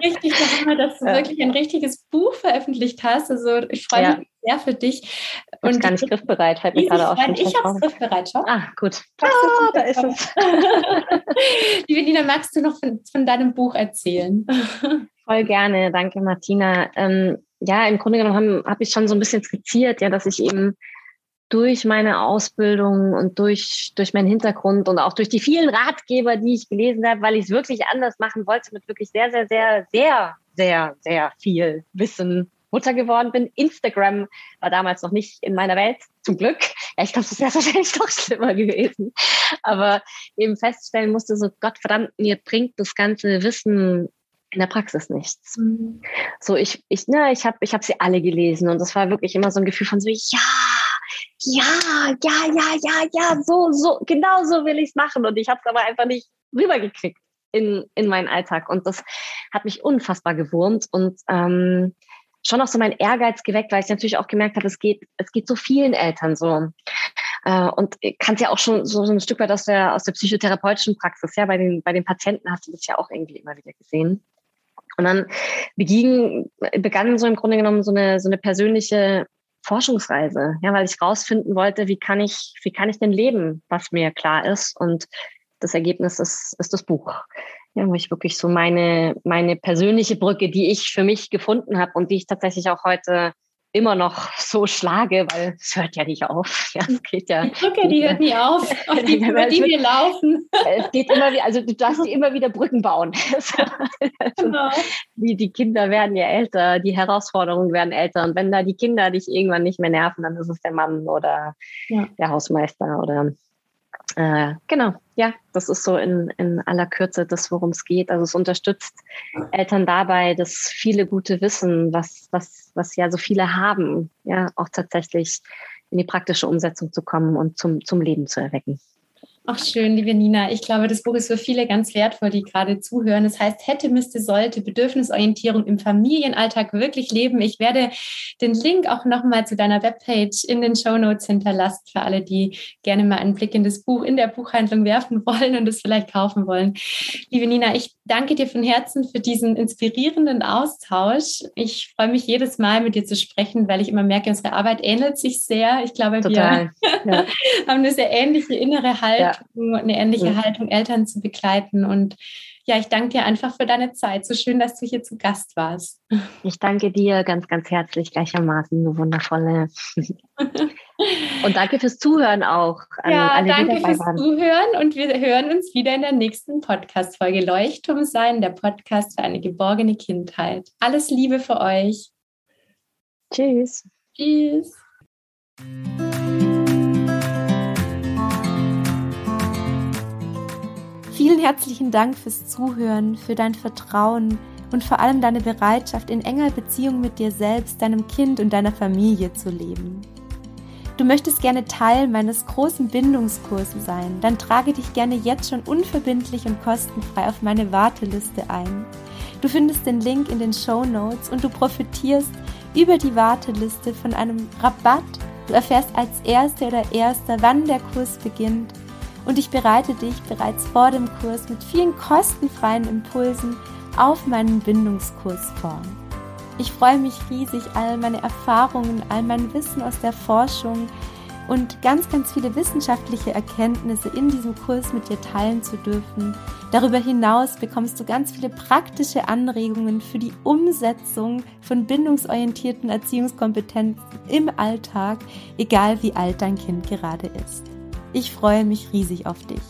[0.05, 1.15] richtig nochmal, dass du ja.
[1.15, 3.29] wirklich ein richtiges Buch veröffentlicht hast.
[3.29, 4.15] Also ich freue ja.
[4.15, 5.35] mich sehr für dich.
[5.61, 7.19] Und ich gar nicht griffbereit, fällt mir gerade auf.
[7.35, 8.45] Ich habe es griffbereit, schau.
[8.47, 9.01] Ah, gut.
[9.21, 9.27] Ah,
[9.73, 10.29] da ist es.
[11.89, 14.47] Liebe Nina, magst du noch von, von deinem Buch erzählen?
[15.29, 16.89] Voll gerne, danke Martina.
[16.95, 20.25] Ähm, ja, im Grunde genommen habe hab ich schon so ein bisschen skizziert, ja, dass
[20.25, 20.75] ich eben
[21.49, 26.55] durch meine Ausbildung und durch, durch meinen Hintergrund und auch durch die vielen Ratgeber, die
[26.55, 29.85] ich gelesen habe, weil ich es wirklich anders machen wollte, mit wirklich sehr, sehr, sehr,
[29.91, 33.51] sehr, sehr, sehr viel Wissen Mutter geworden bin.
[33.55, 34.27] Instagram
[34.61, 36.59] war damals noch nicht in meiner Welt, zum Glück.
[36.97, 39.13] Ja, ich glaube, das wäre wahrscheinlich noch schlimmer gewesen.
[39.61, 40.01] Aber
[40.37, 44.09] eben feststellen musste, so Gott verdammt, mir bringt das ganze Wissen
[44.51, 45.57] in der Praxis nichts.
[45.57, 46.01] Mhm.
[46.39, 49.35] So, ich, ich, na, ich habe ich hab sie alle gelesen und das war wirklich
[49.35, 50.39] immer so ein Gefühl von so, ja,
[51.41, 51.63] ja,
[52.21, 55.25] ja, ja, ja, ja, so, so, genau so will ich es machen.
[55.25, 57.17] Und ich habe es aber einfach nicht rübergekriegt
[57.51, 58.69] in, in meinen Alltag.
[58.69, 59.03] Und das
[59.53, 61.95] hat mich unfassbar gewurmt und ähm,
[62.47, 65.31] schon auch so mein Ehrgeiz geweckt, weil ich natürlich auch gemerkt habe, es geht, es
[65.31, 66.69] geht so vielen Eltern so.
[67.45, 70.13] Äh, und kannst ja auch schon so, so ein Stück weit aus der, aus der
[70.13, 73.55] psychotherapeutischen Praxis, ja, bei den, bei den Patienten hast du das ja auch irgendwie immer
[73.55, 74.23] wieder gesehen.
[74.99, 75.27] Und dann
[75.77, 79.25] beging, begann so im Grunde genommen so eine, so eine persönliche
[79.63, 83.93] Forschungsreise, ja, weil ich rausfinden wollte, wie kann ich, wie kann ich denn leben, was
[83.93, 84.75] mir klar ist.
[84.77, 85.05] Und
[85.61, 87.13] das Ergebnis ist, ist das Buch.
[87.75, 91.93] Ja, wo ich wirklich so meine, meine persönliche Brücke, die ich für mich gefunden habe
[91.93, 93.31] und die ich tatsächlich auch heute
[93.71, 96.71] immer noch so schlage, weil es hört ja nicht auf.
[96.75, 97.45] Ja, es geht ja.
[97.45, 100.47] Die Brücke, die hört nie auf, auf die, über die wir laufen.
[100.77, 103.11] Es geht immer wieder, also du darfst immer wieder Brücken bauen.
[104.37, 104.69] genau.
[105.15, 109.09] die, die Kinder werden ja älter, die Herausforderungen werden älter und wenn da die Kinder
[109.09, 111.55] dich irgendwann nicht mehr nerven, dann ist es der Mann oder
[111.87, 112.07] ja.
[112.17, 113.31] der Hausmeister oder
[114.15, 118.09] äh, genau, ja, das ist so in, in aller Kürze das, worum es geht.
[118.09, 118.95] Also es unterstützt
[119.51, 124.69] Eltern dabei, das viele gute Wissen, was, was, was ja so viele haben, ja, auch
[124.69, 125.41] tatsächlich
[125.91, 128.79] in die praktische Umsetzung zu kommen und zum, zum Leben zu erwecken.
[129.51, 130.51] Ach schön, liebe Nina.
[130.51, 133.23] Ich glaube, das Buch ist für viele ganz wertvoll, die gerade zuhören.
[133.23, 137.41] Das heißt, hätte, müsste, sollte, Bedürfnisorientierung im Familienalltag wirklich leben.
[137.41, 137.89] Ich werde
[138.41, 142.59] den Link auch nochmal zu deiner Webpage in den Show Notes hinterlassen für alle, die
[142.83, 146.13] gerne mal einen Blick in das Buch in der Buchhandlung werfen wollen und es vielleicht
[146.13, 146.75] kaufen wollen.
[147.31, 151.41] Liebe Nina, ich danke dir von Herzen für diesen inspirierenden Austausch.
[151.55, 154.81] Ich freue mich jedes Mal mit dir zu sprechen, weil ich immer merke, unsere Arbeit
[154.83, 155.81] ähnelt sich sehr.
[155.83, 156.71] Ich glaube, Total.
[157.03, 157.25] wir ja.
[157.67, 159.25] haben eine sehr ähnliche innere Haltung.
[159.25, 160.35] Ja eine ähnliche.
[160.35, 161.85] Haltung, Eltern zu begleiten.
[161.85, 162.15] Und
[162.65, 164.25] ja, ich danke dir einfach für deine Zeit.
[164.25, 166.01] So schön, dass du hier zu Gast warst.
[166.43, 169.69] Ich danke dir ganz, ganz herzlich gleichermaßen, du wundervolle.
[169.97, 172.81] und danke fürs Zuhören auch.
[173.09, 174.17] ja, alle, danke fürs waren.
[174.17, 179.23] Zuhören und wir hören uns wieder in der nächsten Podcast-Folge Leuchtturm sein, der Podcast für
[179.23, 180.69] eine geborgene Kindheit.
[180.79, 182.11] Alles Liebe für euch.
[183.33, 183.87] Tschüss.
[184.15, 184.88] Tschüss.
[191.39, 194.37] Vielen herzlichen Dank fürs Zuhören, für dein Vertrauen
[194.73, 198.73] und vor allem deine Bereitschaft, in enger Beziehung mit dir selbst, deinem Kind und deiner
[198.73, 200.01] Familie zu leben.
[200.97, 206.45] Du möchtest gerne Teil meines großen Bindungskurses sein, dann trage dich gerne jetzt schon unverbindlich
[206.45, 208.85] und kostenfrei auf meine Warteliste ein.
[209.39, 212.31] Du findest den Link in den Show Notes und du profitierst
[212.75, 215.05] über die Warteliste von einem Rabatt.
[215.47, 218.73] Du erfährst als Erste oder Erster, wann der Kurs beginnt
[219.29, 223.55] und ich bereite dich bereits vor dem Kurs mit vielen kostenfreien Impulsen
[223.95, 225.79] auf meinen Bindungskurs vor.
[226.57, 230.89] Ich freue mich riesig, all meine Erfahrungen, all mein Wissen aus der Forschung
[231.47, 236.35] und ganz, ganz viele wissenschaftliche Erkenntnisse in diesem Kurs mit dir teilen zu dürfen.
[236.71, 244.49] Darüber hinaus bekommst du ganz viele praktische Anregungen für die Umsetzung von bindungsorientierten Erziehungskompetenzen im
[244.57, 245.19] Alltag,
[245.59, 247.69] egal wie alt dein Kind gerade ist.
[248.11, 249.61] Ich freue mich riesig auf dich.